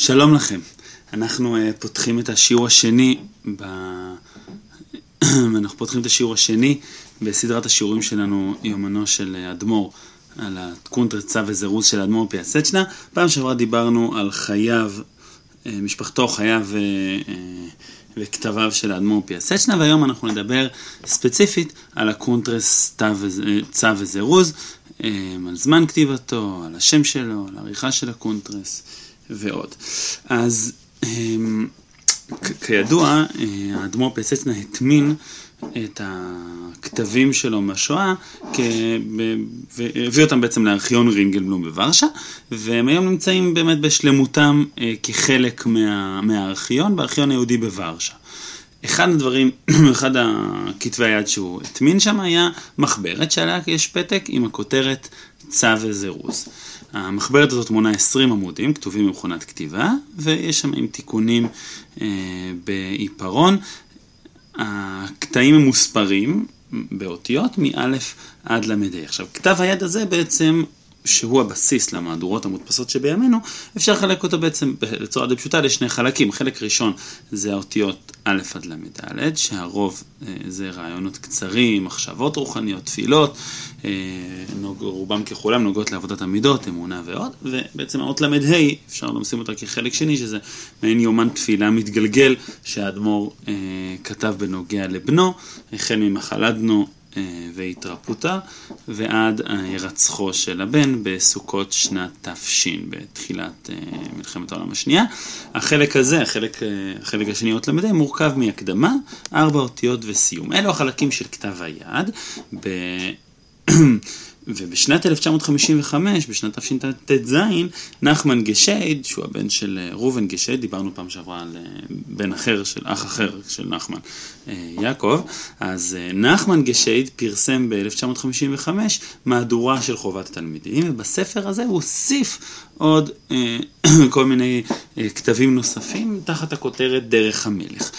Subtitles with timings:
[0.00, 0.60] שלום לכם.
[1.12, 3.18] אנחנו אה, פותחים את השיעור השני,
[3.56, 3.64] ב...
[5.58, 6.80] אנחנו פותחים את השיעור השני
[7.22, 9.92] בסדרת השיעורים שלנו, יומנו של אדמו"ר,
[10.38, 12.84] על הקונטרס צו וזירוז של אדמו"ר פיאסצ'נה.
[13.14, 14.92] פעם שעברה דיברנו על חייו,
[15.64, 17.30] אה, משפחתו, חייו אה,
[18.16, 20.68] וכתביו של האדמו"ר פיאסצ'נה, והיום אנחנו נדבר
[21.06, 22.94] ספציפית על הקונטרס
[23.70, 24.52] צו וזירוז,
[25.00, 28.82] על זמן כתיבתו, על השם שלו, על העריכה של הקונטרס.
[29.30, 29.74] ועוד.
[30.28, 30.72] אז
[31.04, 31.66] אמ,
[32.60, 35.14] כידוע, אה, האדמו"ר פסצנה הטמין
[35.84, 38.14] את הכתבים שלו מהשואה
[39.76, 42.06] והביא אותם בעצם לארכיון רינגלבלום בוורשה
[42.50, 48.12] והם היום נמצאים באמת בשלמותם אה, כחלק מה, מהארכיון, בארכיון היהודי בוורשה.
[48.84, 49.50] אחד הדברים,
[49.92, 55.08] אחד הכתבי היד שהוא הטמין שם היה מחברת שעליה יש פתק עם הכותרת
[55.48, 56.48] צו וזירוז.
[56.92, 61.48] המחברת הזאת מונה 20 עמודים, כתובים במכונת כתיבה, ויש שם עם תיקונים
[62.00, 62.06] אה,
[62.64, 63.56] בעיפרון.
[64.54, 67.98] הקטעים הם מוספרים באותיות מא'
[68.44, 68.74] עד ל"ה.
[69.04, 70.64] עכשיו, כתב היד הזה בעצם
[71.04, 73.38] שהוא הבסיס למהדורות המודפסות שבימינו,
[73.76, 76.32] אפשר לחלק אותו בעצם בצורה די פשוטה לשני חלקים.
[76.32, 76.92] חלק ראשון
[77.32, 83.36] זה האותיות א' עד ל"ד, שהרוב אה, זה רעיונות קצרים, מחשבות רוחניות, תפילות,
[83.84, 83.90] אה,
[84.80, 88.28] רובם ככולם נוגעות לעבודת המידות, אמונה ועוד, ובעצם האות ל"ה,
[88.88, 90.38] אפשר לשים אותה כחלק שני, שזה
[90.82, 93.54] מעין יומן תפילה מתגלגל שהאדמו"ר אה,
[94.04, 95.34] כתב בנוגע לבנו,
[95.72, 96.86] החל ממחלת בנו
[97.18, 98.38] אה, והתרפאותה,
[98.88, 103.76] ועד הירצחו של הבן בסוכות שנת תש, בתחילת אה,
[104.16, 105.04] מלחמת העולם השנייה.
[105.54, 106.68] החלק הזה, החלק, אה,
[107.02, 108.92] החלק השני, אות ל"ה, מורכב מהקדמה,
[109.34, 110.52] ארבע אותיות וסיום.
[110.52, 112.10] אלו החלקים של כתב היד.
[112.60, 112.68] ב...
[114.48, 117.36] ובשנת 1955, בשנת תשט"ז,
[118.02, 121.62] נחמן גשייד, שהוא הבן של אה, ראובן גשייד, דיברנו פעם שעברה על אה,
[122.06, 123.98] בן אחר, של אח אחר של נחמן,
[124.48, 125.20] אה, יעקב,
[125.60, 128.68] אז נחמן גשייד פרסם ב-1955
[129.24, 132.38] מהדורה של חובת התלמידים, ובספר הזה הוא הוסיף
[132.78, 133.10] עוד
[134.10, 134.62] כל מיני
[135.14, 137.90] כתבים נוספים תחת הכותרת דרך המלך,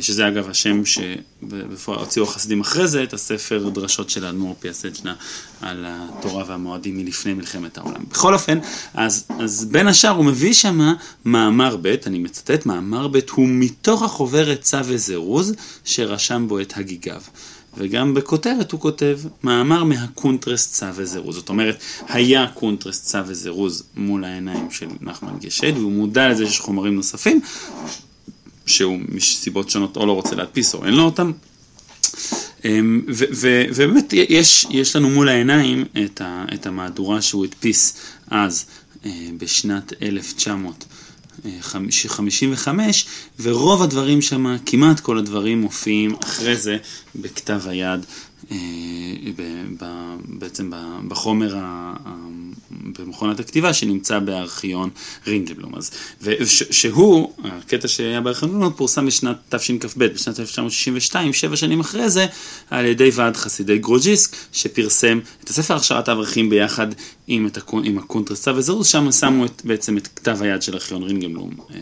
[0.00, 5.14] שזה אגב השם שבפועל הוציאו החסידים אחרי זה את הספר דרשות של האדמו"ר פיאסצ'נה
[5.72, 8.04] על התורה והמועדים מלפני מלחמת העולם.
[8.10, 8.58] בכל אופן,
[8.94, 10.92] אז, אז בין השאר הוא מביא שם
[11.24, 17.20] מאמר ב', אני מצטט, מאמר ב' הוא מתוך החוברת צו וזירוז שרשם בו את הגיגיו.
[17.76, 21.34] וגם בכותרת הוא כותב מאמר מהקונטרס צו וזירוז.
[21.34, 26.60] זאת אומרת, היה קונטרס צו וזירוז מול העיניים של נחמן גשד, והוא מודע לזה שיש
[26.60, 27.40] חומרים נוספים,
[28.66, 31.32] שהוא מסיבות שונות או לא רוצה להדפיס או אין לו אותם.
[32.64, 37.96] אמ, ובאמת יש, יש לנו מול העיניים את, ה, את המהדורה שהוא הדפיס
[38.30, 38.64] אז,
[39.04, 40.84] אה, בשנת 1900.
[41.60, 43.06] 55,
[43.40, 46.76] ורוב הדברים שם, כמעט כל הדברים מופיעים אחרי זה
[47.14, 48.06] בכתב היד,
[50.28, 50.70] בעצם
[51.08, 51.54] בחומר
[52.98, 54.90] במכונת הכתיבה שנמצא בארכיון
[55.26, 55.74] רינדבלום.
[55.74, 55.90] אז,
[56.22, 62.26] ושהוא, הקטע שהיה בארכיון פורסם בשנת תשכ"ב, בשנת 1962, שבע שנים אחרי זה,
[62.70, 66.86] על ידי ועד חסידי גרוג'יסק, שפרסם את הספר הכשרת האברכים ביחד
[67.26, 67.48] עם.
[67.84, 71.50] עם הקונטרסה וזירוז, שם שמו את, בעצם את כתב היד של ארכיון רינגבלום.
[71.74, 71.78] אה,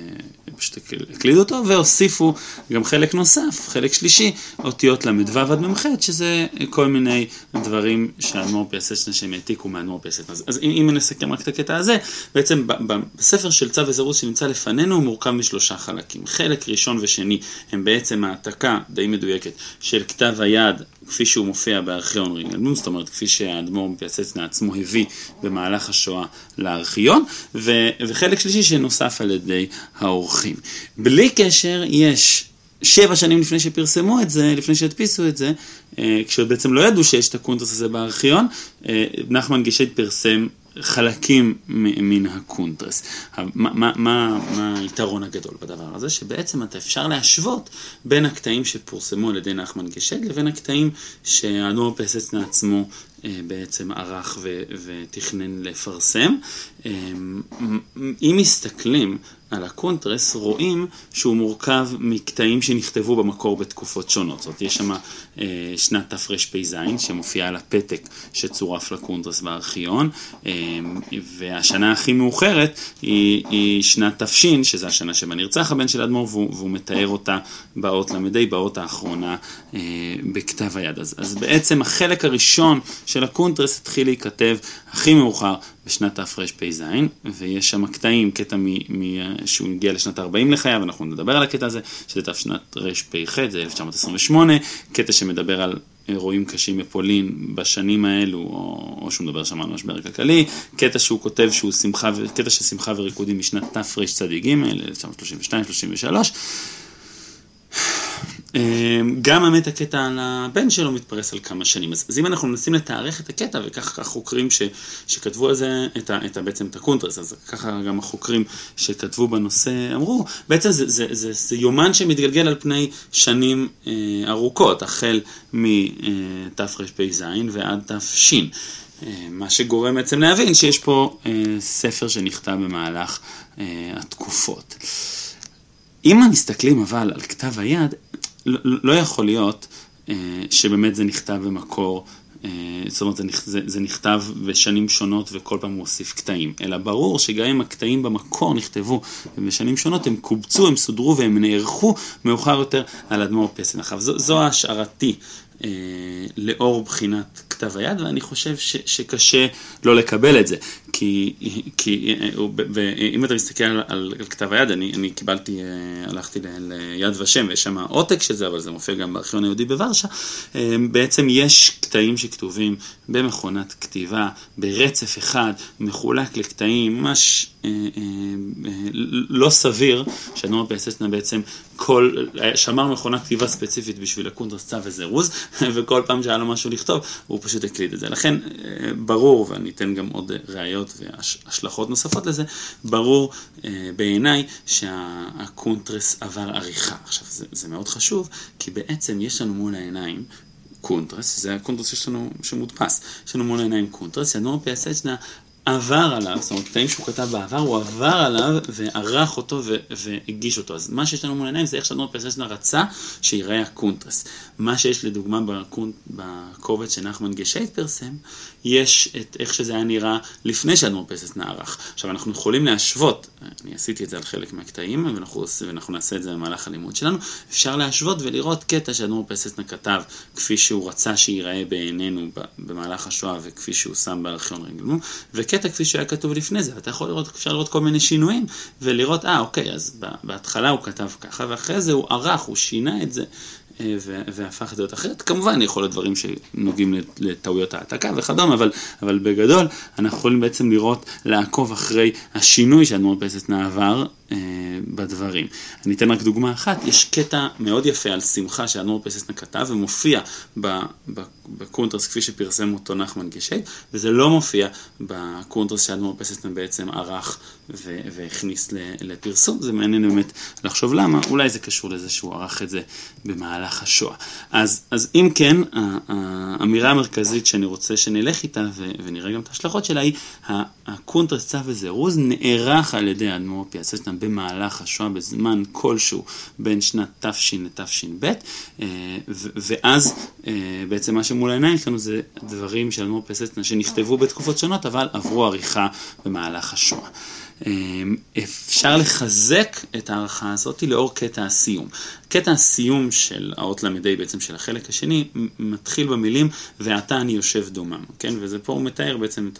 [0.60, 0.78] פשוט
[1.14, 2.34] הקלידו אותו, והוסיפו
[2.72, 9.14] גם חלק נוסף, חלק שלישי, אותיות ל"ו עד מ"ח, שזה כל מיני דברים שהאדמו"ר פייסשטיין
[9.14, 10.30] שהם העתיקו מהאדמו"ר פייסשטיין.
[10.30, 11.96] אז, אז אם, אם נסכם רק את הקטע הזה,
[12.34, 12.66] בעצם
[13.14, 16.26] בספר של צו וזירוז שנמצא לפנינו הוא מורכב משלושה חלקים.
[16.26, 17.40] חלק ראשון ושני
[17.72, 23.08] הם בעצם העתקה די מדויקת של כתב היד כפי שהוא מופיע בארכיון רינגלבלום, זאת אומרת
[23.08, 25.04] כפי שהאדמו"ר פיאסצנה עצמו הביא
[25.42, 26.26] במהלך השואה
[26.58, 27.24] לארכיון,
[27.54, 29.66] ו- וחלק שלישי שנוסף על ידי
[29.98, 30.56] האורחים.
[30.96, 32.49] בלי קשר, יש
[32.82, 35.52] שבע שנים לפני שפרסמו את זה, לפני שהדפיסו את זה,
[35.98, 38.46] אה, כשעוד בעצם לא ידעו שיש את הקונטרס הזה בארכיון,
[38.88, 40.46] אה, נחמן גשייד פרסם
[40.80, 43.02] חלקים מן הקונטרס.
[43.38, 46.10] מה, מה, מה, מה היתרון הגדול בדבר הזה?
[46.10, 47.70] שבעצם אתה אפשר להשוות
[48.04, 50.90] בין הקטעים שפורסמו על ידי נחמן גשייד לבין הקטעים
[51.24, 52.88] שהאדמו"ר פיאסצ'נה עצמו
[53.24, 56.36] אה, בעצם ערך ו- ותכנן לפרסם.
[56.86, 56.92] אה,
[58.22, 59.18] אם מסתכלים
[59.50, 64.38] על הקונטרס, רואים שהוא מורכב מקטעים שנכתבו במקור בתקופות שונות.
[64.38, 64.90] זאת אומרת, יש שם
[65.38, 70.10] אה, שנת תרפ"ז שמופיעה על הפתק שצורף לקונטרס בארכיון,
[70.46, 70.52] אה,
[71.38, 76.54] והשנה הכי מאוחרת היא, היא שנת תש, שזו השנה שבה נרצח הבן של אדמו"ר, והוא,
[76.54, 77.38] והוא מתאר אותה
[77.76, 79.36] באות ל"ה, באות האחרונה
[80.32, 80.98] בכתב היד.
[80.98, 84.56] אז, אז בעצם החלק הראשון של הקונטרס התחיל להיכתב
[84.92, 85.54] הכי מאוחר
[85.90, 86.82] בשנת תרפ"ז,
[87.24, 89.02] ויש שם קטעים, קטע מ, מ,
[89.46, 94.52] שהוא הגיע לשנת 40 לחייו, אנחנו נדבר על הקטע הזה, שזה שנת תרפ"ח, זה 1928,
[94.92, 95.78] קטע שמדבר על
[96.08, 100.44] אירועים קשים בפולין בשנים האלו, או, או שהוא מדבר שם על משבר כלכלי,
[100.76, 104.54] קטע שהוא כותב שהוא שמחה, קטע של שמחה וריקודים משנת תרצ"ג,
[106.02, 106.06] 1932-33.
[108.54, 111.92] אמ, גם האמת הקטע על הבן שלו מתפרס על כמה שנים.
[111.92, 114.62] אז, אם אנחנו מנסים לתארך את הקטע, וככה החוקרים ש,
[115.06, 118.44] שכתבו על זה את ה, את ה, בעצם את הקונטרס, אז ככה גם החוקרים
[118.76, 123.92] שכתבו בנושא אמרו, בעצם זה, זה, זה, זה יומן שמתגלגל על פני שנים אה,
[124.28, 125.20] ארוכות, החל
[125.52, 128.34] מתרפ"ז ועד תש.
[129.06, 133.18] אה, מה שגורם בעצם להבין שיש פה אה, ספר שנכתב במהלך
[133.58, 134.74] אה, התקופות.
[136.04, 137.94] אם מסתכלים אבל על כתב היד,
[138.46, 139.66] לא, לא יכול להיות
[140.08, 140.14] אה,
[140.50, 142.04] שבאמת זה נכתב במקור,
[142.44, 142.50] אה,
[142.88, 147.18] זאת אומרת זה, זה, זה נכתב בשנים שונות וכל פעם הוא הוסיף קטעים, אלא ברור
[147.18, 149.00] שגם אם הקטעים במקור נכתבו
[149.38, 151.94] בשנים שונות, הם קובצו, הם סודרו והם נערכו
[152.24, 153.48] מאוחר יותר על אדמו"ר
[153.80, 154.00] אחריו.
[154.00, 155.16] זו, זו השערתי
[156.36, 159.46] לאור בחינת כתב היד, ואני חושב ש, שקשה
[159.84, 160.56] לא לקבל את זה.
[160.92, 161.34] כי,
[161.76, 162.16] כי
[162.54, 167.62] ואם אתה מסתכל על, על, כתב היד, אני, אני קיבלתי, אה, הלכתי ליד ושם, ויש
[167.62, 170.08] שם עותק של זה, אבל זה מופיע גם בארכיון היהודי בוורשה.
[170.54, 172.76] אה, בעצם יש קטעים שכתובים
[173.08, 174.28] במכונת כתיבה,
[174.58, 178.02] ברצף אחד, מחולק לקטעים, ממש אה, אה,
[178.66, 178.72] אה,
[179.28, 180.04] לא סביר
[180.34, 181.40] שאדמו"ר פיאסצ'נה בעצם
[181.76, 182.14] כל,
[182.54, 185.30] שמר מכונת כתיבה ספציפית בשביל הקונטרס צו וזירוז,
[185.74, 188.08] וכל פעם שהיה לו משהו לכתוב, הוא פשוט הקליד את זה.
[188.08, 188.34] לכן
[189.04, 192.44] ברור, ואני אתן גם עוד ראיות והשלכות נוספות לזה,
[192.84, 193.32] ברור
[193.96, 196.96] בעיניי שהקונטרס עבר עריכה.
[197.04, 200.24] עכשיו, זה, זה מאוד חשוב, כי בעצם יש לנו מול העיניים
[200.80, 203.00] קונטרס, זה הקונטרס שיש לנו, שמודפס.
[203.26, 205.16] יש לנו מול העיניים קונטרס, שאדמו"ר פיאסצ'נה
[205.64, 210.74] עבר עליו, זאת אומרת, קטעים שהוא כתב בעבר, הוא עבר עליו וערך אותו והגיש אותו.
[210.74, 212.84] אז מה שיש לנו מול העיניים זה איך שאדמו"ר פיאסצ'נה רצה
[213.22, 214.24] שיראה הקונטרס.
[214.58, 218.12] מה שיש לדוגמה בקונט, בקובץ שנחמן גשייט פרסם,
[218.64, 221.78] יש את איך שזה היה נראה לפני שאדמו"ר פרססנה ערך.
[221.94, 223.26] עכשיו, אנחנו יכולים להשוות,
[223.64, 227.18] אני עשיתי את זה על חלק מהקטעים, ואנחנו, ואנחנו נעשה את זה במהלך הלימוד שלנו,
[227.50, 230.02] אפשר להשוות ולראות קטע שאדמו"ר פרססנה כתב
[230.36, 232.28] כפי שהוא רצה שייראה בעינינו
[232.58, 234.98] במהלך השואה וכפי שהוא שם בארכיון רגלנו,
[235.34, 238.46] וקטע כפי שהיה כתוב לפני זה, ואתה יכול לראות, אפשר לראות כל מיני שינויים,
[238.82, 243.12] ולראות, אה, אוקיי, אז בהתחלה הוא כתב ככה, ואחרי זה הוא ערך, הוא שינה את
[243.12, 243.24] זה,
[244.32, 245.22] והפך את זה להיות אחרת.
[245.22, 248.70] כמובן, יכול להיות דברים שנוגעים לטעויות העתקה וכדומה, אבל,
[249.02, 249.66] אבל בגדול,
[249.98, 254.36] אנחנו יכולים בעצם לראות, לעקוב אחרי השינוי שאדמו"ר פיאסצ'נה עבר אה,
[254.88, 255.46] בדברים.
[255.86, 260.20] אני אתן רק דוגמה אחת, יש קטע מאוד יפה על שמחה שאדמו"ר פיאסצ'נה כתב ומופיע
[261.48, 264.68] בקונטרס כפי שפרסם אותו נחמן גשייד, וזה לא מופיע
[265.00, 267.38] בקונטרס שאדמו"ר פיאסצ'נה בעצם ערך
[268.12, 268.68] והכניס
[269.00, 269.62] לפרסום.
[269.62, 270.32] זה מעניין באמת
[270.64, 272.80] לחשוב למה, אולי זה קשור לזה שהוא ערך את זה
[273.24, 274.14] במהלך השואה.
[274.52, 275.56] אז, אז אם כן,
[276.08, 278.66] האמירה המרכזית שאני רוצה שנלך איתה
[279.04, 280.12] ונראה גם את ההשלכות שלה היא,
[280.86, 286.24] הקונטרס צו וזירוז נערך על ידי האדמו"ר פיאסצ'נה במהלך השואה בזמן כלשהו
[286.58, 288.32] בין שנת תש לתש"ב,
[288.80, 288.86] אה,
[289.56, 290.14] ואז
[290.46, 290.52] אה,
[290.88, 295.44] בעצם מה שמול העיניים שלנו זה דברים של אדמו"ר פיאסצ'נה שנכתבו בתקופות שונות אבל עברו
[295.44, 295.88] עריכה
[296.24, 297.08] במהלך השואה.
[297.66, 301.88] אמ, אפשר לחזק את ההערכה הזאת לאור קטע הסיום.
[302.28, 306.48] קטע הסיום של האות ל"ה בעצם של החלק השני מתחיל במילים
[306.80, 308.34] ועתה אני יושב דומם, כן?
[308.40, 309.50] וזה פה הוא מתאר בעצם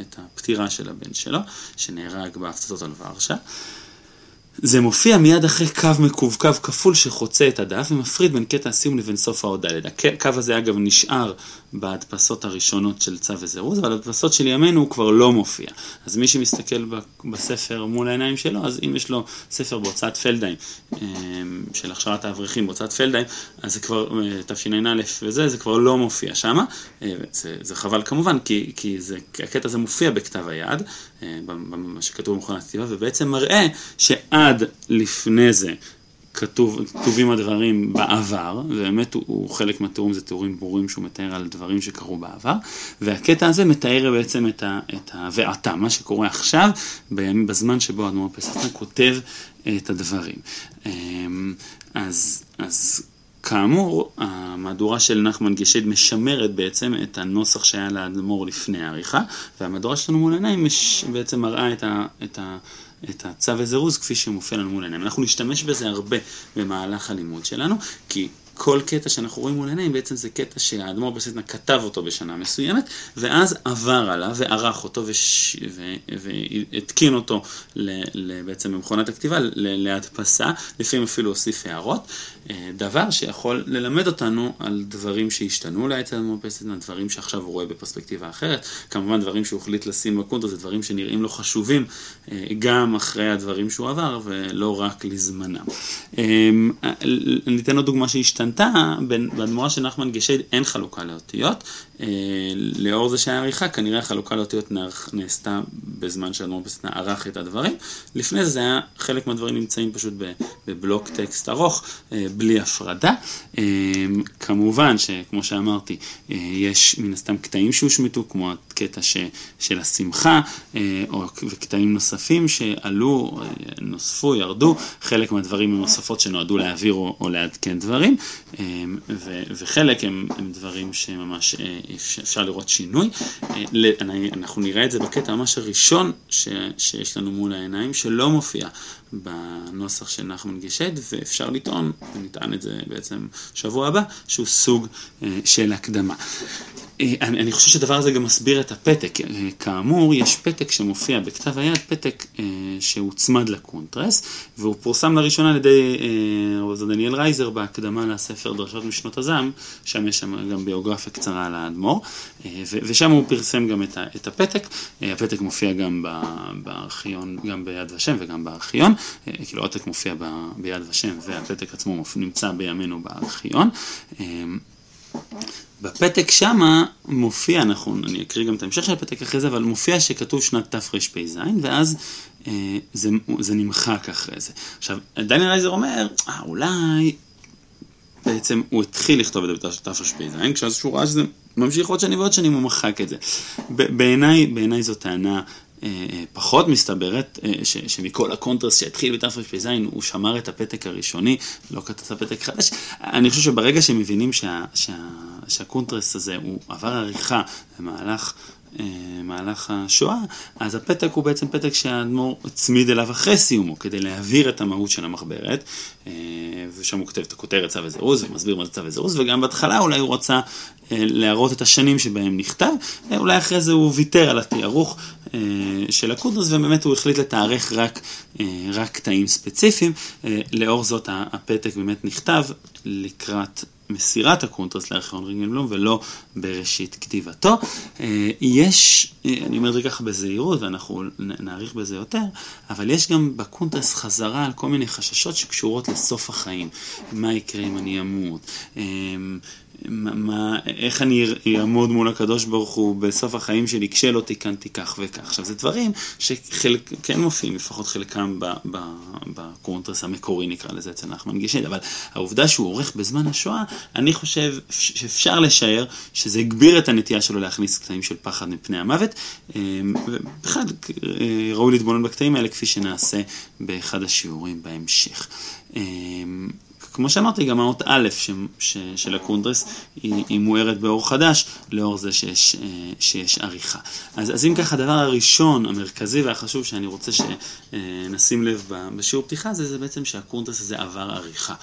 [0.00, 1.38] את, הפטירה של הבן שלו,
[1.76, 3.34] שנהרג בהפצצות על ורשה.
[4.62, 9.16] זה מופיע מיד אחרי קו מקווקו כפול שחוצה את הדף ומפריד בין קטע הסיום לבין
[9.16, 9.86] סוף האות ד'.
[9.86, 11.32] הקו הזה אגב נשאר
[11.72, 15.66] בהדפסות הראשונות של צו וזירוז, אבל בהדפסות של ימינו הוא כבר לא מופיע.
[16.06, 16.84] אז מי שמסתכל
[17.24, 20.56] בספר מול העיניים שלו, אז אם יש לו ספר בהוצאת פלדהיים,
[21.02, 23.26] אמ, של הכשרת האברכים בהוצאת פלדהיים,
[23.62, 24.72] אז זה כבר, אה, תשע"א
[25.22, 26.64] וזה, זה כבר לא מופיע שמה.
[27.02, 30.82] אה, זה, זה חבל כמובן, כי, כי זה, הקטע הזה מופיע בכתב היד,
[31.22, 33.66] אה, במה שכתוב במכונת כתיבה, ובעצם מראה
[33.98, 35.74] שעד לפני זה
[36.38, 41.48] כתוב, כתובים הדברים בעבר, ובאמת הוא, הוא חלק מהתיאורים זה תיאורים ברורים שהוא מתאר על
[41.48, 42.54] דברים שקרו בעבר,
[43.00, 46.70] והקטע הזה מתאר בעצם את, ה, את ה"ואתה", מה שקורה עכשיו,
[47.10, 49.16] בימים, בזמן שבו האדמו"ר פסחנה כותב
[49.76, 50.36] את הדברים.
[50.86, 51.54] אמ,
[51.94, 53.02] אז, אז
[53.42, 59.20] כאמור, המהדורה של נחמן גשד משמרת בעצם את הנוסח שהיה לאדמו"ר לפני העריכה,
[59.60, 60.66] והמהדורה שלנו מול העיניים
[61.12, 62.06] בעצם מראה את ה...
[62.24, 62.58] את ה
[63.10, 65.02] את הצו וזירוז כפי שמופיע לנו מול העיניים.
[65.02, 66.16] אנחנו נשתמש בזה הרבה
[66.56, 67.74] במהלך הלימוד שלנו,
[68.08, 68.28] כי
[68.58, 72.88] כל קטע שאנחנו רואים מול עיניים, בעצם זה קטע שהאדמו"ר בסטנה כתב אותו בשנה מסוימת,
[73.16, 75.56] ואז עבר עליו וערך אותו וש...
[76.08, 77.42] והתקין אותו
[77.76, 78.42] ל...
[78.42, 80.50] בעצם במכונת הכתיבה להדפסה,
[80.80, 82.06] לפעמים אפילו הוסיף הערות,
[82.50, 87.52] אה, דבר שיכול ללמד אותנו על דברים שהשתנו אולי אצל האדמו"ר בסטנה, דברים שעכשיו הוא
[87.52, 91.84] רואה בפרספקטיבה אחרת, כמובן דברים שהוא החליט לשים בקונטר, זה דברים שנראים לו חשובים
[92.32, 95.64] אה, גם אחרי הדברים שהוא עבר ולא רק לזמנם.
[96.18, 96.50] אה,
[97.46, 98.08] ניתן עוד דוגמה
[98.56, 98.94] שהשתנתה,
[99.36, 101.64] באדמו"רה של נחמן גשד אין חלוקה לאותיות,
[102.78, 104.72] לאור זה שהיה עריכה, כנראה החלוקה לאותיות
[105.12, 105.60] נעשתה
[105.98, 107.76] בזמן שאדמו"ר בסטנה ערך את הדברים.
[108.14, 110.14] לפני זה, היה, חלק מהדברים נמצאים פשוט
[110.66, 113.12] בבלוק טקסט ארוך, בלי הפרדה.
[114.40, 115.96] כמובן שכמו שאמרתי,
[116.28, 119.16] יש מן הסתם קטעים שהושמטו, כמו הקטע ש,
[119.58, 120.40] של השמחה,
[121.08, 123.40] או וקטעים נוספים שעלו,
[123.80, 128.16] נוספו, ירדו, חלק מהדברים הם נוספות שנועדו להעביר או, או לעדכן דברים,
[129.08, 133.10] ו, וחלק הם, הם דברים שממש אה, אפשר לראות שינוי.
[133.42, 133.64] אה,
[134.32, 136.12] אנחנו נראה את זה בקטע ממש הראשון
[136.78, 138.68] שיש לנו מול העיניים, שלא מופיע
[139.12, 144.86] בנוסח של נחמן גשד, ואפשר לטעון, ונטען את זה בעצם שבוע הבא, שהוא סוג
[145.22, 146.14] אה, של הקדמה.
[147.00, 149.18] אה, אני, אני חושב שהדבר הזה גם מסביר את הפתק.
[149.20, 152.26] אה, כאמור, יש פתק שמופיע בכתב היד, פתק
[152.80, 154.22] שהוצמד לקונטרס,
[154.58, 155.98] והוא פורסם לראשונה על ידי
[156.62, 159.50] רב דניאל רייזר בהקדמה לספר דרשות משנות הזעם,
[159.84, 162.02] שם יש שם גם ביוגרפיה קצרה על האדמו"ר,
[162.82, 164.68] ושם הוא פרסם גם את, הפתק.
[165.02, 166.04] הפתק מופיע גם
[166.62, 170.24] בארכיון, גם ביד ושם וגם בארכיון, כאילו העותק מופיע ב,
[170.56, 173.70] ביד ושם והפתק עצמו נמצא בימינו בארכיון.
[174.20, 174.44] אה,
[175.82, 180.00] בפתק שמה מופיע, נכון, אני אקריא גם את ההמשך של הפתק אחרי זה, אבל מופיע
[180.00, 181.96] שכתוב שנת תרפ"ז, ואז
[182.46, 184.52] אה, זה, זה נמחק אחרי זה.
[184.78, 187.16] עכשיו, דניאל רייזר אומר, אה, אולי
[188.26, 190.12] בעצם הוא התחיל לכתוב את זה בתרפ"ז,
[190.54, 191.22] כשאז שהוא ראה שזה
[191.56, 193.16] ממשיך עוד שנים ועוד שנים, הוא מחק את זה.
[193.70, 195.42] בעיניי, בעיניי זו טענה אה, אה,
[196.32, 201.36] פחות מסתברת, אה, ש, שמכל הקונטרס שהתחיל בתרפ"ז הוא שמר את הפתק הראשוני,
[201.70, 202.70] לא כתב פתק חדש.
[203.00, 204.96] אני חושב שברגע שמבינים שה, שה,
[205.48, 207.42] שהקונטרס הזה הוא עבר עריכה
[207.78, 208.32] במהלך
[209.24, 210.18] מהלך השואה,
[210.60, 215.04] אז הפתק הוא בעצם פתק שהאדמו"ר הצמיד אליו אחרי סיומו, כדי להעביר את המהות של
[215.04, 215.64] המחברת,
[216.78, 219.98] ושם הוא כותב את הכותרת צו וזירוז, ומסביר מה זה צו וזירוז, וגם בהתחלה אולי
[219.98, 220.40] הוא רצה
[220.90, 222.72] להראות את השנים שבהם נכתב,
[223.16, 224.96] אולי אחרי זה הוא ויתר על התיארוך
[225.34, 225.40] אה,
[225.90, 228.00] של הקונטרס, ובאמת הוא החליט לתארך רק,
[228.40, 229.92] אה, רק קטעים ספציפיים.
[230.24, 232.44] אה, לאור זאת הפתק באמת נכתב
[232.84, 236.00] לקראת מסירת הקונטרס לארכיון רינגלבלום ולא
[236.36, 237.56] בראשית כתיבתו.
[238.40, 242.22] יש, אני אומר את זה ככה בזהירות ואנחנו נאריך בזה יותר,
[242.70, 246.68] אבל יש גם בקונטרס חזרה על כל מיני חששות שקשורות לסוף החיים.
[247.12, 248.50] מה יקרה אם אני אמות?
[249.88, 251.26] מה, איך אני
[251.58, 255.22] אעמוד מול הקדוש ברוך הוא בסוף החיים שלי כשלא תיקנתי כך וכך.
[255.22, 258.38] עכשיו, זה דברים שחלק כן מופיעים, לפחות חלקם
[259.26, 261.78] בקונטרס המקורי נקרא לזה אצל נחמן גישד, אבל
[262.12, 263.62] העובדה שהוא עורך בזמן השואה,
[263.96, 269.10] אני חושב שאפשר לשער שזה הגביר את הנטייה שלו להכניס קטעים של פחד מפני המוות.
[270.06, 270.62] ובכלל,
[271.54, 273.20] ראוי להתבונן בקטעים האלה כפי שנעשה
[273.60, 275.28] באחד השיעורים בהמשך.
[276.98, 279.64] כמו שאמרתי, גם האות א' ש, ש, של הקונטרס
[280.02, 283.78] היא, היא מוארת באור חדש, לאור זה שיש, אה, שיש עריכה.
[284.16, 289.66] אז, אז אם ככה, הדבר הראשון, המרכזי והחשוב שאני רוצה שנשים לב בשיעור פתיחה, זה,
[289.66, 291.54] זה בעצם שהקונטרס הזה עבר עריכה.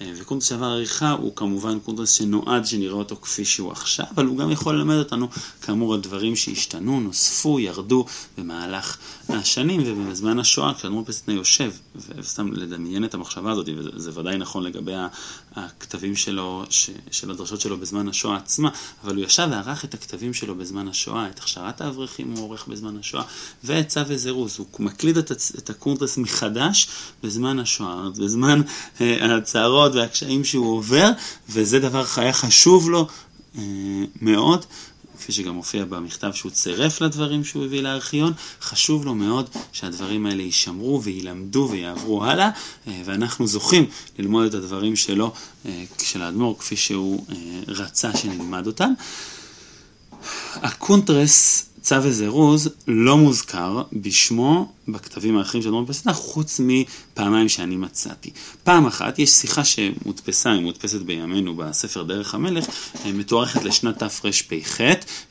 [0.00, 4.38] אה, וקונטרס שעבר עריכה הוא כמובן קונטרס שנועד שנראה אותו כפי שהוא עכשיו, אבל הוא
[4.38, 5.28] גם יכול ללמד אותנו,
[5.62, 8.04] כאמור, על דברים שהשתנו, נוספו, ירדו
[8.38, 8.96] במהלך
[9.28, 11.72] השנים ובזמן השואה, כשאדמו"ר פיאסצנה יושב,
[12.16, 14.81] וסתם לדמיין את המחשבה הזאת, וזה ודאי נכון לגבי...
[14.82, 14.96] לגבי
[15.56, 16.64] הכתבים שלו,
[17.10, 18.70] של הדרשות שלו בזמן השואה עצמה,
[19.04, 22.96] אבל הוא ישב וערך את הכתבים שלו בזמן השואה, את הכשרת האברכים הוא עורך בזמן
[22.98, 23.22] השואה,
[23.64, 26.88] ואת צו וזירוז, הוא מקליד את, את הקונטרס מחדש
[27.22, 28.62] בזמן השואה, בזמן
[29.00, 31.10] אה, הצרות והקשיים שהוא עובר,
[31.48, 33.06] וזה דבר היה חשוב לו
[33.58, 33.62] אה,
[34.22, 34.66] מאוד.
[35.22, 40.42] כפי שגם מופיע במכתב שהוא צירף לדברים שהוא הביא לארכיון, חשוב לו מאוד שהדברים האלה
[40.42, 42.50] יישמרו וילמדו ויעברו הלאה,
[42.86, 43.86] אה, ואנחנו זוכים
[44.18, 45.32] ללמוד את הדברים שלו,
[45.66, 47.36] אה, של האדמו"ר, כפי שהוא אה,
[47.68, 48.92] רצה שנלמד אותם.
[50.54, 58.30] הקונטרס צו וזירוז לא מוזכר בשמו בכתבים האחרים של אדמו"ר פיאסצנה, חוץ מפעמיים שאני מצאתי.
[58.64, 62.66] פעם אחת יש שיחה שמודפסה, היא מודפסת בימינו בספר דרך המלך,
[63.04, 64.80] אה, מתוארכת לשנת תרפ"ח,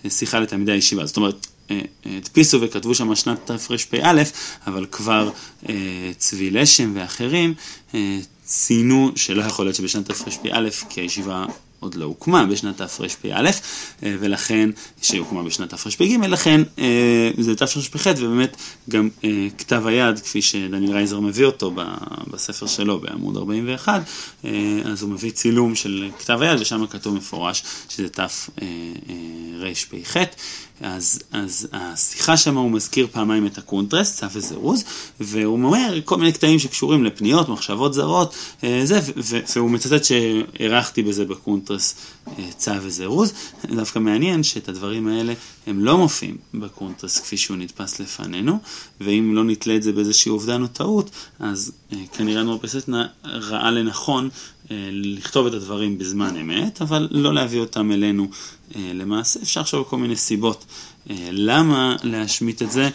[0.10, 1.05] שיחה לתלמידי הישיבה.
[1.05, 4.24] זאת אומרת, אה, הדפיסו וכתבו שם שנת תרפ"א,
[4.67, 5.31] אבל כבר
[5.70, 7.53] אה, צבי לשם ואחרים
[8.43, 11.46] ציינו שלא יכול להיות שבשנת תרפ"א, כי הישיבה
[11.82, 13.50] עוד לא הוקמה בשנת תרפ"א,
[14.04, 14.70] אה, ולכן,
[15.02, 18.58] שהיא הוקמה בשנת תרפ"ג, לכן אה, זה תרפ"ח, ובאמת
[18.90, 21.74] גם אה, כתב היד, כפי שדניאל רייזר מביא אותו
[22.32, 24.02] בספר שלו בעמוד 41,
[24.86, 30.18] אז הוא מביא צילום של כתב היד, ושם כתוב מפורש שזה תרפ"ח.
[30.82, 34.84] אז, אז השיחה שם הוא מזכיר פעמיים את הקונטרס, צו וזירוז,
[35.20, 39.00] והוא אומר כל מיני קטעים שקשורים לפניות, מחשבות זרות, אה, זה,
[39.56, 41.96] והוא מצטט שהארכתי בזה בקונטרס
[42.28, 43.34] אה, צו וזירוז.
[43.66, 45.34] דווקא מעניין שאת הדברים האלה
[45.68, 48.58] הם לא מופיעים בקונטרס כפי שהוא נדפס לפנינו,
[49.02, 51.10] ואם לא נתלה את זה באיזושהי אובדן או טעות,
[51.40, 54.30] אז אה, כנראה אדמו"ר פיאסצנה ראה לנכון
[54.91, 58.30] לכתוב את הדברים בזמן אמת, אבל לא להביא אותם אלינו
[58.75, 59.39] למעשה.
[59.41, 60.65] אפשר לחשוב כל מיני סיבות
[61.32, 62.89] למה להשמיט את זה.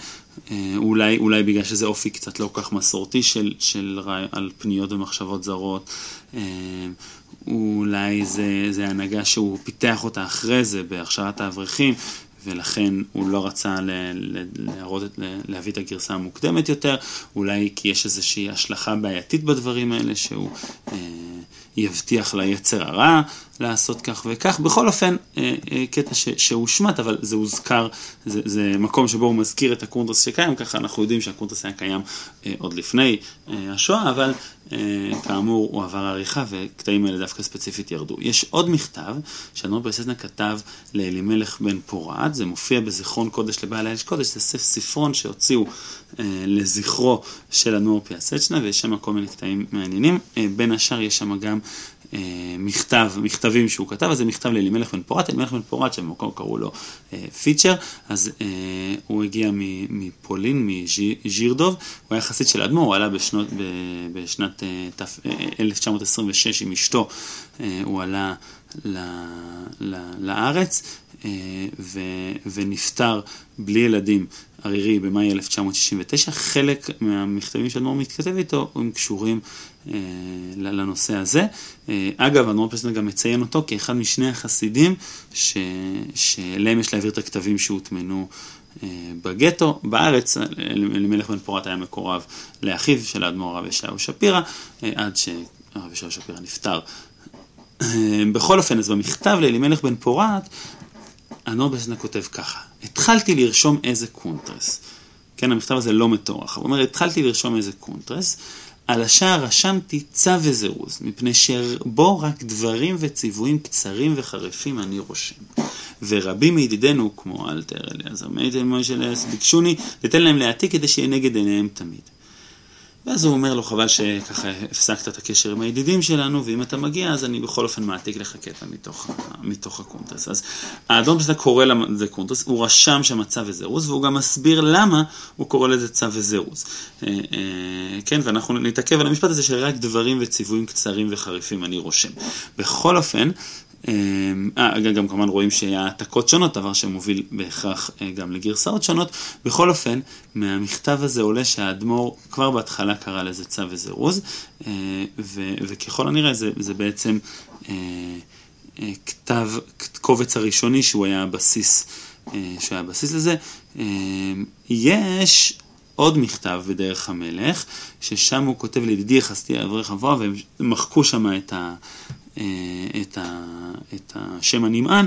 [0.77, 4.01] אולי, אולי בגלל שזה אופי קצת לא כך מסורתי של, של
[4.33, 5.91] על פניות ומחשבות זרות,
[7.47, 11.95] אולי זה, זה הנהגה שהוא פיתח אותה אחרי זה בהכשרת האברכים,
[12.45, 16.97] ולכן הוא לא רצה ל, ל, להראות, ל, להביא את הגרסה המוקדמת יותר,
[17.37, 20.51] אולי כי יש איזושהי השלכה בעייתית בדברים האלה שהוא
[20.93, 20.97] אה,
[21.77, 23.23] יבטיח ליצר הרע
[23.61, 24.61] לעשות כך וכך.
[24.61, 27.89] בכל אופן, אה, אה, קטע שהושמט, אבל זה הוזכר,
[28.27, 32.01] זה, זה מקום שבו הוא מזכיר את הקונטרס שקיים, ככה אנחנו יודעים שהקונטרס היה קיים
[32.47, 33.17] אה, עוד לפני
[33.49, 34.35] אה, השואה, אבל
[35.23, 38.17] כאמור, הוא עבר עריכה וקטעים האלה דווקא ספציפית ירדו.
[38.21, 39.17] יש עוד מכתב
[39.55, 40.61] שאדמו"ר פיאסצנה כתב
[40.95, 45.67] לאלימלך בן פורת, זה מופיע בזיכרון קודש לבעל האש קודש, זה ספרון שהוציאו
[46.47, 50.19] לזכרו של אדמו"ר פיאסצ'נה, ויש שם כל מיני קטעים מעניינים.
[50.57, 51.59] בין השאר יש שם גם
[52.59, 56.59] מכתב, מכתבים שהוא כתב, אז זה מכתב לאלימלך בן פורת, אלימלך בן פורת שבמקום קראו
[56.59, 56.73] לו
[57.13, 57.75] אה, פיצ'ר,
[58.09, 58.47] אז אה,
[59.07, 59.51] הוא הגיע
[59.91, 63.47] מפולין, מז'ירדוב, הוא היה חסיד של אדמו, הוא עלה בשנות,
[64.13, 64.63] בשנת
[65.61, 67.09] 1926 עם אשתו,
[67.85, 68.35] הוא עלה
[68.85, 68.99] ל,
[69.81, 70.83] ל, לארץ
[71.79, 72.01] ו,
[72.47, 73.21] ונפטר
[73.59, 74.27] בלי ילדים.
[74.65, 79.41] ערירי במאי 1969, חלק מהמכתבים שאדמו"ר מתכתב איתו הם קשורים אה,
[80.57, 81.47] לנושא הזה.
[81.89, 84.95] אה, אגב, אדמו"ר פסנר גם מציין אותו כאחד משני החסידים
[85.35, 85.57] ש...
[86.15, 88.29] שאליהם יש להעביר את הכתבים שהוטמנו
[88.83, 88.89] אה,
[89.23, 89.81] בגטו.
[89.83, 92.25] בארץ, אלימלך בן פורת היה מקורב
[92.63, 94.41] לאחיו של האדמו"ר הרב ישעיהו שפירא,
[94.83, 96.81] עד שהרב ישעיהו שפירא נפטר.
[98.33, 100.49] בכל אופן, אז במכתב לאלימלך בן פורת,
[101.45, 104.81] אדמו"ר פסנר כותב ככה: התחלתי לרשום איזה קונטרס.
[105.37, 106.57] כן, המכתב הזה לא מטורח.
[106.57, 108.37] הוא אומר, התחלתי לרשום איזה קונטרס,
[108.87, 115.35] על השער רשמתי צו וזירוז, מפני שבו רק דברים וציוויים קצרים וחריפים אני רושם.
[116.03, 121.69] ורבים מידידינו, כמו אלתר אליעזר מייטל מוישל ביקשוני, לתן להם להעתיק כדי שיהיה נגד עיניהם
[121.75, 122.01] תמיד.
[123.07, 127.13] ואז הוא אומר לו, חבל שככה הפסקת את הקשר עם הידידים שלנו, ואם אתה מגיע,
[127.13, 129.11] אז אני בכל אופן מעתיק לך קטע מתוך,
[129.43, 130.29] מתוך הקונטרס.
[130.29, 130.43] אז
[130.89, 135.03] האדון שאתה קורא לזה קונטרס, הוא רשם שם צו וזירוז, והוא גם מסביר למה
[135.37, 136.65] הוא קורא לזה צו וזירוז.
[137.03, 142.11] אה, אה, כן, ואנחנו נתעכב על המשפט הזה שרק דברים וציוויים קצרים וחריפים אני רושם.
[142.59, 143.31] בכל אופן,
[143.89, 149.11] אה, גם כמובן רואים שהעתקות שונות, דבר שמוביל בהכרח אה, גם לגרסאות שונות.
[149.45, 150.01] בכל אופן,
[150.35, 154.21] מהמכתב הזה עולה שהאדמו"ר כבר בהתחלה קרא לזה צו וזירוז,
[154.67, 154.73] אה,
[155.61, 157.19] וככל הנראה זה, זה בעצם
[159.07, 159.51] כתב,
[160.01, 161.87] קובץ הראשוני שהוא היה הבסיס,
[162.33, 163.37] שהוא היה הבסיס לזה.
[164.71, 165.59] יש
[165.97, 167.65] עוד מכתב בדרך המלך,
[168.01, 171.75] ששם הוא כותב לידידי יחסתי אברך אבוה, והם מחקו שם את, ה, אה,
[173.03, 173.41] את, ה,
[173.95, 175.07] את השם הנמען,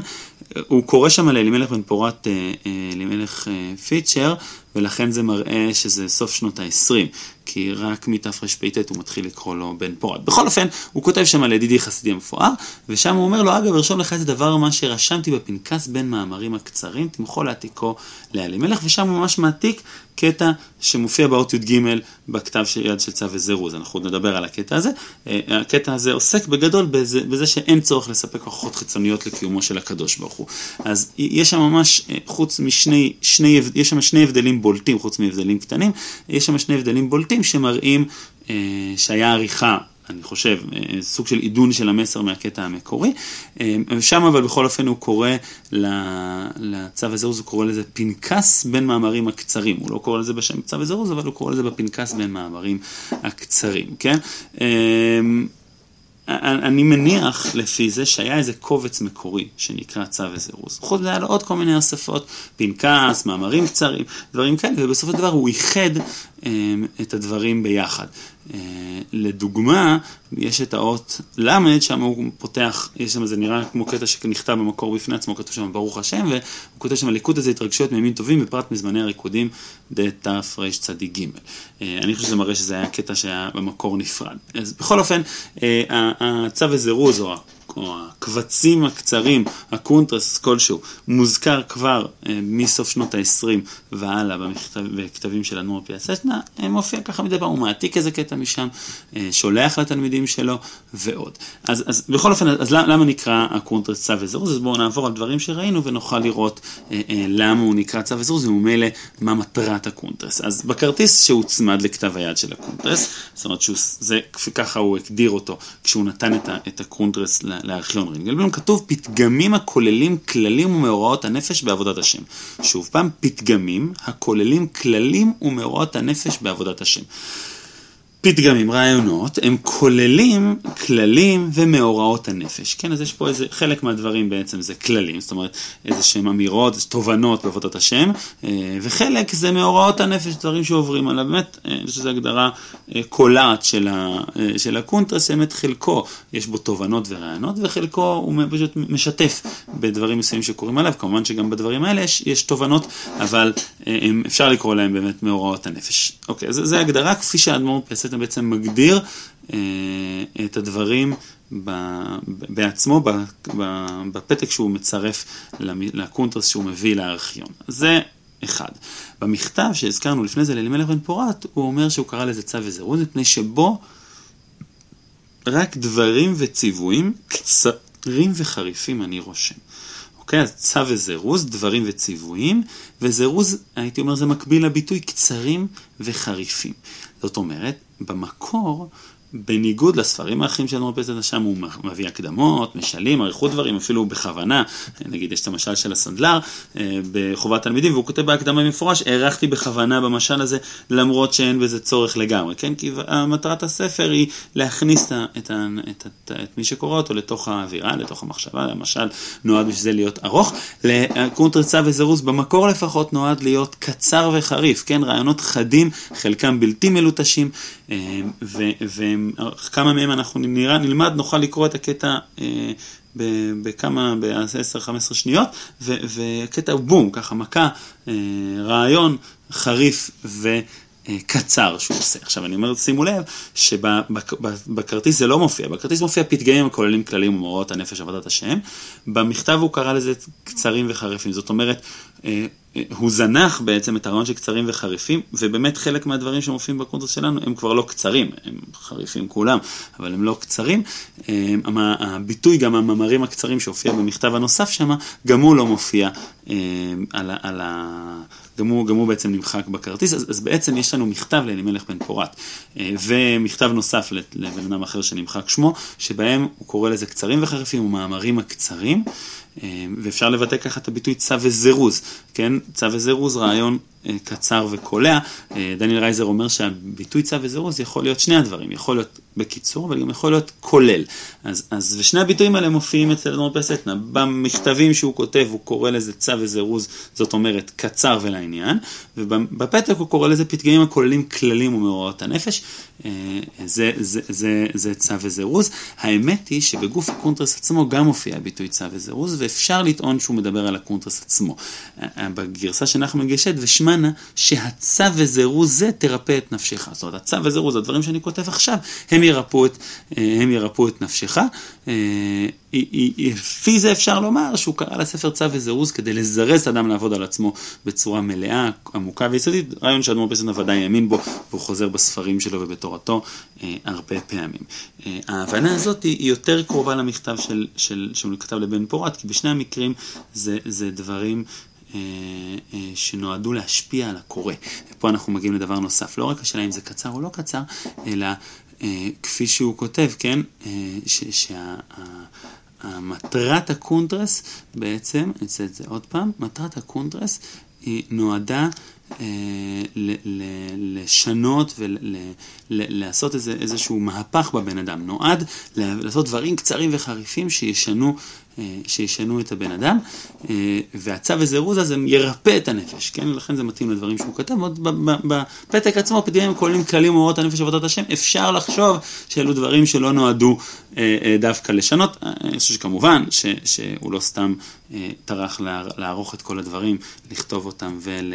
[0.68, 3.48] הוא קורא שם לאלימלך בן פורת אה, אה, אלימלך
[3.88, 4.34] פיצ'ר,
[4.76, 7.16] ולכן זה מראה שזה סוף שנות ה-20,
[7.52, 10.26] כי רק מתרפ"ט הוא מתחיל לקרוא לו בן פורת.
[10.26, 12.52] בכל אופן, הוא כותב שם על ידידי חסידי המפואר,
[12.90, 17.08] ושם הוא אומר לו, אגב, ארשום לך איזה דבר מה שרשמתי בפנקס בין מאמרים הקצרים,
[17.08, 17.96] תמחול להעתיקו
[18.34, 19.82] לאלימלך, ושם הוא ממש מעתיק
[20.20, 21.82] קטע שמופיע באות י"ג
[22.30, 24.90] בכתב של יד של צו וזירוז, אנחנו עוד נדבר על הקטע הזה.
[25.28, 30.18] אה, הקטע הזה עוסק בגדול בזה, בזה שאין צורך לספק הוכחות חיצוניות לקיומו של הקדוש
[30.18, 30.48] ברוך הוא.
[30.80, 35.60] אז יש שם ממש, אה, חוץ משני, שני, יש שם שני הבדלים בולטים, חוץ מהבדלים
[35.60, 35.92] קטנים,
[36.30, 38.06] יש שם שני הבדלים בולטים שמראים
[38.50, 38.56] אה,
[38.98, 39.78] שהיה עריכה
[40.10, 43.14] אני חושב, אה, סוג של עידון של המסר מהקטע המקורי.
[43.62, 45.30] אה, שם אבל בכל אופן הוא קורא
[45.72, 49.78] לצו הזירוז, הוא קורא לזה פנקס בין מאמרים הקצרים.
[49.80, 52.80] הוא לא קורא לזה בשם צו הזירוז, אבל הוא קורא לזה בפנקס בין מאמרים
[53.12, 54.18] הקצרים, כן?
[54.62, 55.20] אה,
[56.68, 60.80] אני מניח לפי זה שהיה איזה קובץ מקורי שנקרא צו וזירוז.
[60.82, 65.18] חוץ מזה היה לו עוד כל מיני אספות, פנקס, מאמרים קצרים, דברים כאלה, ובסופו של
[65.18, 65.90] דבר הוא איחד
[67.02, 68.08] את הדברים ביחד.
[69.14, 69.98] לדוגמה,
[70.38, 74.96] יש את האות ל', שם הוא פותח, יש שם, זה נראה כמו קטע שנכתב במקור
[74.96, 76.40] בפני עצמו, כתוב שם ברוך השם, והוא
[76.78, 79.50] כותב שם הליכוד הזה התרגשויות מימים טובים, בפרט מזמני הריקודים
[79.92, 81.26] דתרצ"ג.
[81.82, 84.38] אני חושב שזה מראה שזה היה קטע שהיה במקור נפרד.
[84.54, 85.22] אז בכל אופן,
[86.20, 87.36] הצו וזירוז, או
[87.80, 93.48] או הקבצים הקצרים, הקונטרס כלשהו, מוזכר כבר אה, מסוף שנות ה-20
[93.92, 98.36] והלאה במכתב, בכתבים של אדמו"ר פיאסצנה, אה, מופיע ככה מדי פעם, הוא מעתיק איזה קטע
[98.36, 98.68] משם,
[99.16, 100.58] אה, שולח לתלמידים שלו
[100.94, 101.38] ועוד.
[101.64, 104.52] אז, אז בכל אופן, אז למה נקרא הקונטרס צו וזירוז?
[104.52, 106.62] אז בואו נעבור על דברים שראינו ונוכל לראות
[106.92, 108.88] אה, אה, למה הוא נקרא צו וזירוז וממילא
[109.22, 110.42] מה מטרת הקונטרס.
[110.42, 113.62] אז בכרטיס שהוצמד לכתב היד של הקונטרס, זאת אומרת
[114.38, 120.76] שככה הוא הגדיר אותו כשהוא נתן את, את הקונטרס לארכיון רינגלבלום, כתוב פתגמים הכוללים כללים
[120.76, 122.24] ומאורעות הנפש בעבודת השם.
[122.62, 127.02] שוב פעם, פתגמים הכוללים כללים ומאורעות הנפש בעבודת השם.
[128.22, 132.74] פתגמים, רעיונות, הם כוללים כללים ומאורעות הנפש.
[132.74, 136.76] כן, אז יש פה איזה, חלק מהדברים בעצם זה כללים, זאת אומרת איזה שהם אמירות,
[136.90, 138.12] תובנות בעבודת השם,
[138.44, 141.26] אה, וחלק זה מאורעות הנפש, דברים שעוברים עליו.
[141.26, 142.50] באמת, אה, אני חושב שזו הגדרה
[142.96, 143.88] אה, קולעת של,
[144.58, 146.04] של הקונטרס, באמת חלקו
[146.34, 149.42] יש בו תובנות ורעיונות, וחלקו הוא פשוט משתף
[149.80, 150.94] בדברים מסוימים שקורים עליו.
[151.00, 152.88] כמובן שגם בדברים האלה יש, יש תובנות,
[153.20, 153.54] אבל
[154.26, 156.12] אפשר לקרוא להם באמת מאורעות הנפש.
[156.30, 159.04] אוקיי, אז זו הגדרה כפי שהאדמו"ר פיאסצנה בעצם מגדיר
[159.54, 159.58] אה,
[160.46, 161.14] את הדברים
[161.64, 161.72] ב,
[162.28, 163.10] בעצמו, ב,
[163.58, 165.26] ב, בפתק שהוא מצרף
[165.94, 167.48] לקונטרס שהוא מביא לארכיון.
[167.68, 168.00] זה
[168.44, 168.70] אחד.
[169.22, 173.26] במכתב שהזכרנו לפני זה לאלימלך בן פורת, הוא אומר שהוא קרא לזה צו וזירוז, מפני
[173.26, 173.82] שבו
[175.48, 179.56] רק דברים וציוויים קצרים וחריפים אני רושם.
[180.30, 180.42] אוקיי?
[180.42, 182.64] אז צו וזירוז, דברים וציוויים,
[183.02, 185.68] וזירוז, הייתי אומר, זה מקביל לביטוי קצרים
[186.00, 186.74] וחריפים.
[187.22, 188.90] זאת אומרת, במקור
[189.34, 194.64] בניגוד לספרים האחרים של מרפסת השם, הוא מביא הקדמות, משלים, אריכות דברים, אפילו בכוונה,
[195.06, 196.40] נגיד יש את המשל של הסנדלר
[196.78, 200.58] אה, בחובת תלמידים, והוא כותב בהקדמה במפורש, הארכתי בכוונה במשל הזה,
[200.90, 202.76] למרות שאין בזה צורך לגמרי, כן?
[202.76, 202.92] כי
[203.28, 205.52] מטרת הספר היא להכניס את, את,
[205.90, 209.08] את, את, את מי שקורא אותו לתוך האווירה, לתוך המחשבה, המשל
[209.44, 210.54] נועד בשביל זה להיות ארוך.
[210.84, 215.04] לקונטרצה וזירוז במקור לפחות נועד להיות קצר וחריף, כן?
[215.04, 217.50] רעיונות חדים, חלקם בלתי מלוטשים,
[217.92, 218.22] אה,
[218.82, 219.19] והם
[219.72, 222.72] כמה מהם אנחנו נראה, נלמד, נוכל לקרוא את הקטע אה,
[223.64, 225.48] בכמה, ב-10-15 שניות,
[225.82, 227.70] והקטע הוא בום, ככה מכה,
[228.08, 228.14] אה,
[228.64, 229.18] רעיון
[229.52, 230.60] חריף ו...
[231.28, 232.20] קצר שהוא עושה.
[232.22, 233.24] עכשיו אני אומר, שימו לב
[233.56, 238.60] שבכרטיס זה לא מופיע, בכרטיס מופיע פתגמים הכוללים כללים ומאורעות הנפש עבודת השם,
[239.08, 241.82] במכתב הוא קרא לזה קצרים וחריפים, זאת אומרת,
[242.26, 242.46] אה,
[242.98, 247.56] הוא זנח בעצם את הרעיון של קצרים וחריפים, ובאמת חלק מהדברים שמופיעים בקונטרס שלנו הם
[247.56, 249.58] כבר לא קצרים, הם חריפים כולם,
[250.00, 250.84] אבל הם לא קצרים.
[251.30, 251.56] אה,
[252.00, 254.90] הביטוי, גם המאמרים הקצרים שהופיע במכתב הנוסף שם,
[255.28, 256.10] גם הוא לא מופיע
[256.50, 256.56] אה,
[257.14, 258.22] על, על ה...
[258.60, 261.98] גם הוא, גם הוא בעצם נמחק בכרטיס, אז, אז בעצם יש לנו מכתב לאלימלך בן
[262.00, 262.36] פורת,
[262.78, 269.04] ומכתב נוסף לבן אדם אחר שנמחק שמו, שבהם הוא קורא לזה קצרים וחריפים, ומאמרים הקצרים.
[269.64, 272.02] אמ, ואפשר לבטא ככה את הביטוי צו וזירוז,
[272.34, 272.54] כן?
[272.74, 273.80] צו וזירוז, רעיון אה,
[274.24, 275.20] קצר וקולע.
[275.56, 280.02] אה, דניאל רייזר אומר שהביטוי צו וזירוז יכול להיות שני הדברים, יכול להיות בקיצור, אבל
[280.02, 281.04] גם יכול להיות כולל.
[281.44, 283.96] אז, אז ושני הביטויים האלה מופיעים אצל אדמו"ר פסטנה.
[284.12, 288.78] במכתבים שהוא כותב הוא קורא לזה צו וזירוז, זאת אומרת קצר ולעניין,
[289.18, 292.62] ובפתק הוא קורא לזה פתגמים הכוללים כללים ומאורעות הנפש.
[293.06, 293.10] אה,
[293.66, 295.72] זה, זה, זה, זה צו וזירוז.
[295.98, 300.76] האמת היא שבגוף הקונטרס עצמו גם מופיע הביטוי צו וזירוז, ואפשר לטעון שהוא מדבר על
[300.76, 301.56] הקונטרס עצמו.
[302.18, 306.90] בגרסה שאנחנו מגשת, ושמה שמענה שהצו וזירוז זה תרפא את נפשך.
[306.92, 308.78] זאת אומרת, הצו וזירוז, הדברים שאני כותב עכשיו,
[309.12, 309.78] הם ירפאו את,
[310.18, 311.38] אה, הם ירפאו את נפשך.
[311.88, 312.48] אה,
[313.18, 317.24] לפי זה אפשר לומר שהוא קרא לספר צו וזירוז כדי לזרז את האדם לעבוד על
[317.24, 317.54] עצמו
[317.86, 323.22] בצורה מלאה, עמוקה ויסודית, רעיון שאדמו"ר פסנט ודאי האמין בו, והוא חוזר בספרים שלו ובתורתו
[323.64, 324.62] אה, הרבה פעמים.
[325.06, 329.50] אה, ההבנה הזאת היא יותר קרובה למכתב של, של, שהוא כתב לבן פורת, כי בשני
[329.50, 329.94] המקרים
[330.34, 331.44] זה, זה דברים
[332.96, 334.54] שנועדו להשפיע על הקורא.
[334.92, 337.62] ופה אנחנו מגיעים לדבר נוסף, לא רק השאלה אם זה קצר או לא קצר,
[338.08, 338.28] אלא
[338.84, 340.40] אה, כפי שהוא כותב, כן,
[342.82, 344.44] שמטרת הקונטרס
[344.76, 347.40] בעצם, אני אעשה את זה עוד פעם, מטרת הקונטרס
[347.82, 348.70] היא נועדה
[350.78, 351.80] לשנות
[352.70, 355.06] ולעשות איזה, איזשהו מהפך בבן אדם.
[355.06, 355.44] נועד
[355.76, 358.16] לעשות דברים קצרים וחריפים שישנו
[358.88, 360.00] שישנו את הבן אדם,
[360.94, 363.28] והצו וזירוז הזה ירפא את הנפש, כן?
[363.28, 364.56] לכן זה מתאים לדברים שהוא כתב.
[365.24, 368.98] בפתק עצמו, פתגם כוללים כללים ומורות הנפש עבודת השם, אפשר לחשוב
[369.30, 370.58] שאלו דברים שלא נועדו
[371.40, 372.18] דווקא לשנות.
[372.24, 373.24] אני חושב שכמובן
[373.66, 374.54] שהוא לא סתם
[375.26, 375.62] טרח
[375.98, 376.98] לערוך את כל הדברים,
[377.32, 378.34] לכתוב אותם ול...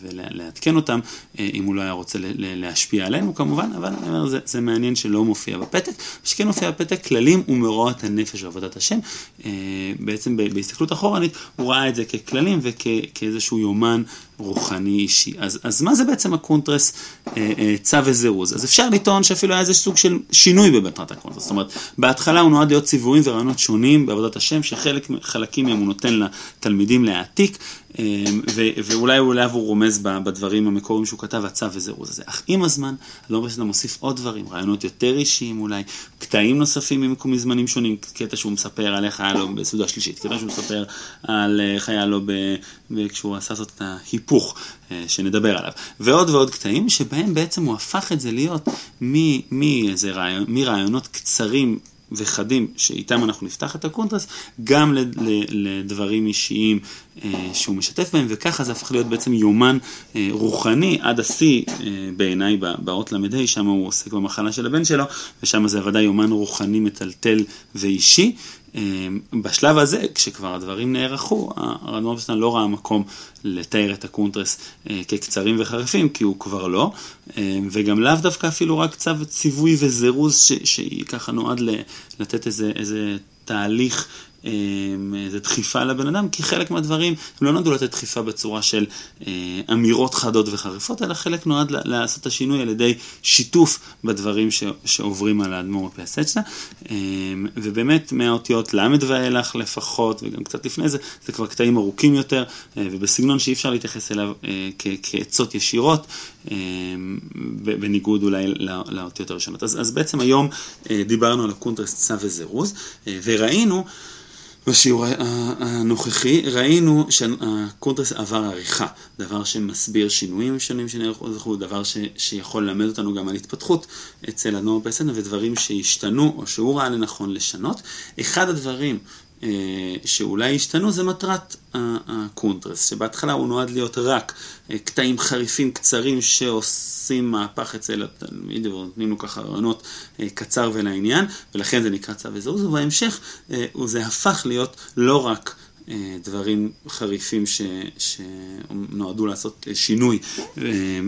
[0.00, 1.00] ולעדכן אותם,
[1.38, 4.96] אה, אם הוא לא היה רוצה להשפיע עלינו כמובן, אבל אני אומר, זה, זה מעניין
[4.96, 5.92] שלא מופיע בפתק,
[6.24, 8.98] שכן מופיע בפתק כללים ומאורעות הנפש ועבודת השם.
[9.44, 9.50] אה,
[10.00, 14.02] בעצם בהסתכלות אחורנית הוא ראה את זה ככללים וכאיזשהו יומן
[14.38, 15.32] רוחני אישי.
[15.38, 16.92] אז, אז מה זה בעצם הקונטרס
[17.28, 18.54] אה, אה, צו וזירוז?
[18.54, 21.42] אז אפשר לטעון שאפילו היה איזה סוג של שינוי במטרת הקונטרס.
[21.42, 26.14] זאת אומרת, בהתחלה הוא נועד להיות ציוויים ורעיונות שונים בעבודת השם, שחלקים מהם הוא נותן
[26.14, 27.58] לתלמידים להעתיק,
[27.98, 28.04] אה,
[28.54, 32.22] ו, ואולי אולי הוא רומז בדברים המקוריים שהוא כתב, הצו וזירוז הזה.
[32.26, 32.94] אך עם הזמן,
[33.30, 35.82] לא בסדר מוסיף עוד דברים, רעיונות יותר אישיים אולי,
[36.18, 40.48] קטעים נוספים מזמנים שונים, קטע שהוא מספר על איך היה לו בסעודה שלישית, קטע שהוא
[40.48, 40.84] מספר
[41.22, 42.32] על איך היה לו ב,
[42.90, 44.27] ב, כשהוא עשה זאת את ההיפ...
[44.28, 44.54] היפוך
[44.90, 45.72] אה, שנדבר עליו.
[46.00, 48.68] ועוד ועוד קטעים שבהם בעצם הוא הפך את זה להיות
[50.48, 51.78] מרעיונות קצרים
[52.12, 54.26] וחדים שאיתם אנחנו נפתח את הקונטרס,
[54.64, 54.94] גם
[55.48, 56.80] לדברים אישיים
[57.52, 59.78] שהוא משתף בהם, וככה זה הפך להיות בעצם יומן
[60.16, 61.62] אה, רוחני עד השיא
[62.16, 65.04] בעיניי באות ל"ה, שם הוא עוסק במחלה של הבן שלו,
[65.42, 68.36] ושם זה ודאי יומן רוחני מטלטל ואישי.
[69.42, 73.04] בשלב הזה, כשכבר הדברים נערכו, הרב נורבסטן לא ראה מקום
[73.44, 74.58] לתאר את הקונטרס
[74.90, 76.92] אה, כקצרים וחריפים, כי הוא כבר לא,
[77.70, 81.60] וגם לאו דווקא אפילו רק צו ציווי וזירוז, שככה נועד
[82.20, 83.16] לתת איזה, איזה
[83.48, 84.08] תהליך
[84.44, 88.86] אמ, איזה דחיפה לבן אדם, כי חלק מהדברים לא נועדו לתת דחיפה בצורה של
[89.26, 89.32] אה,
[89.72, 94.48] אמירות חדות וחריפות, אלא חלק נועד לעשות את השינוי על ידי שיתוף בדברים
[94.84, 96.42] שעוברים על האדמו"ר פיאסצ'נה,
[96.90, 102.44] אמ, ובאמת מהאותיות ל' ואילך לפחות, וגם קצת לפני זה, זה כבר קטעים ארוכים יותר,
[102.76, 104.68] אה, ובסגנון שאי אפשר להתייחס אליו אה,
[105.02, 106.06] כעצות ישירות,
[106.50, 107.18] אמ,
[107.64, 108.54] בניגוד אולי
[108.88, 109.62] לאותיות הראשונות.
[109.62, 110.48] אז, אז בעצם היום
[111.06, 112.74] דיברנו על הקונטרס צו וזירוז,
[113.24, 113.84] וראינו
[114.68, 115.04] בשיעור
[115.58, 118.86] הנוכחי ראינו שהקונטרס עבר עריכה,
[119.18, 123.86] דבר שמסביר שינויים שונים שנערכו, דבר ש, שיכול ללמד אותנו גם על התפתחות
[124.28, 127.82] אצל אדמו"ר מפיאסצנה ודברים שהשתנו או שהוא ראה לנכון לשנות.
[128.20, 128.98] אחד הדברים
[130.04, 134.32] שאולי השתנו זה מטרת הקונטרס, שבהתחלה הוא נועד להיות רק
[134.70, 139.82] אה, קטעים חריפים קצרים שעושים מהפך אצל התלמיד ונותנים לו ככה רעיונות
[140.20, 141.24] אה, קצר ולעניין,
[141.54, 143.20] ולכן זה נקרא צו וזירוז, ובהמשך
[143.84, 145.54] זה הפך להיות לא רק
[146.24, 147.62] דברים חריפים ש,
[147.98, 150.18] שנועדו לעשות שינוי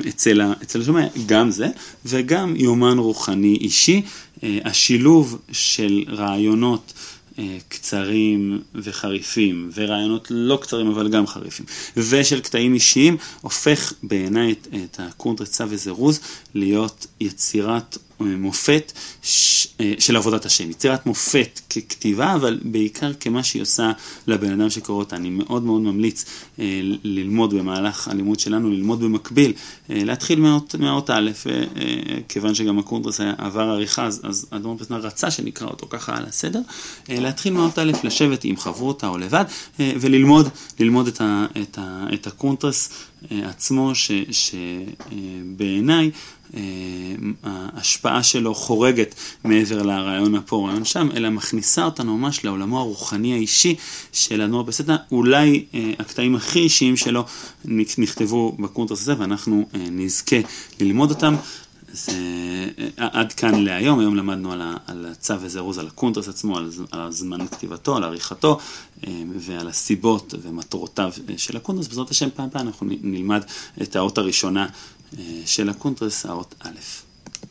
[0.08, 1.66] אצל, אצל השומע, גם זה,
[2.04, 4.02] וגם יומן רוחני אישי,
[4.42, 7.19] השילוב של רעיונות אה,
[7.68, 15.00] קצרים וחריפים, ורעיונות לא קצרים אבל גם חריפים, ושל קטעים אישיים, הופך בעיניי את, את
[15.00, 16.20] הקונטרצה וזירוז
[16.54, 18.92] להיות יצירת מופת
[19.80, 23.92] אה, של עבודת השם, יצירת מופת ככתיבה, אבל בעיקר כמה שהיא עושה
[24.26, 25.16] לבן אדם שקורא אותה.
[25.16, 26.24] אני מאוד מאוד ממליץ
[26.58, 29.52] אה, ללמוד במהלך הלימוד שלנו, ללמוד במקביל,
[29.90, 31.30] אה, להתחיל מהאות, מהאות א',
[32.28, 36.60] כיוון שגם הקונטרס עבר עריכה, אז אדמו"ר מפיאסצנה רצה שנקרא אותו ככה על הסדר,
[37.08, 39.44] להתחיל מהאות א', לשבת עם חברותה או לבד,
[39.78, 40.48] וללמוד
[40.80, 42.90] ללמוד את, ה, את, ה, את הקונטרס
[43.30, 43.92] עצמו,
[44.30, 46.10] שבעיניי
[47.42, 53.74] ההשפעה שלו חורגת מעבר לרעיון פה, רעיון שם, אלא מכניסה אותנו ממש לעולמו הרוחני האישי
[54.12, 54.96] של אדמו"ר מפיאסצנה.
[55.12, 57.24] אולי אה, הקטעים הכי אישיים שלו
[57.98, 60.36] נכתבו בקונטרס הזה, ואנחנו אה, נזכה
[60.80, 61.34] ללמוד אותם.
[61.92, 62.08] אז
[62.96, 64.52] עד כאן להיום, היום למדנו
[64.86, 66.58] על, הצו וזירוז, על הקונטרס עצמו,
[66.90, 68.58] על זמן כתיבתו, על עריכתו
[69.36, 71.88] ועל הסיבות ומטרותיו של הקונטרס.
[71.88, 73.44] בעזרת השם פעם פעם אנחנו נלמד
[73.82, 74.66] את האות הראשונה
[75.46, 77.09] של הקונטרס, האות א'.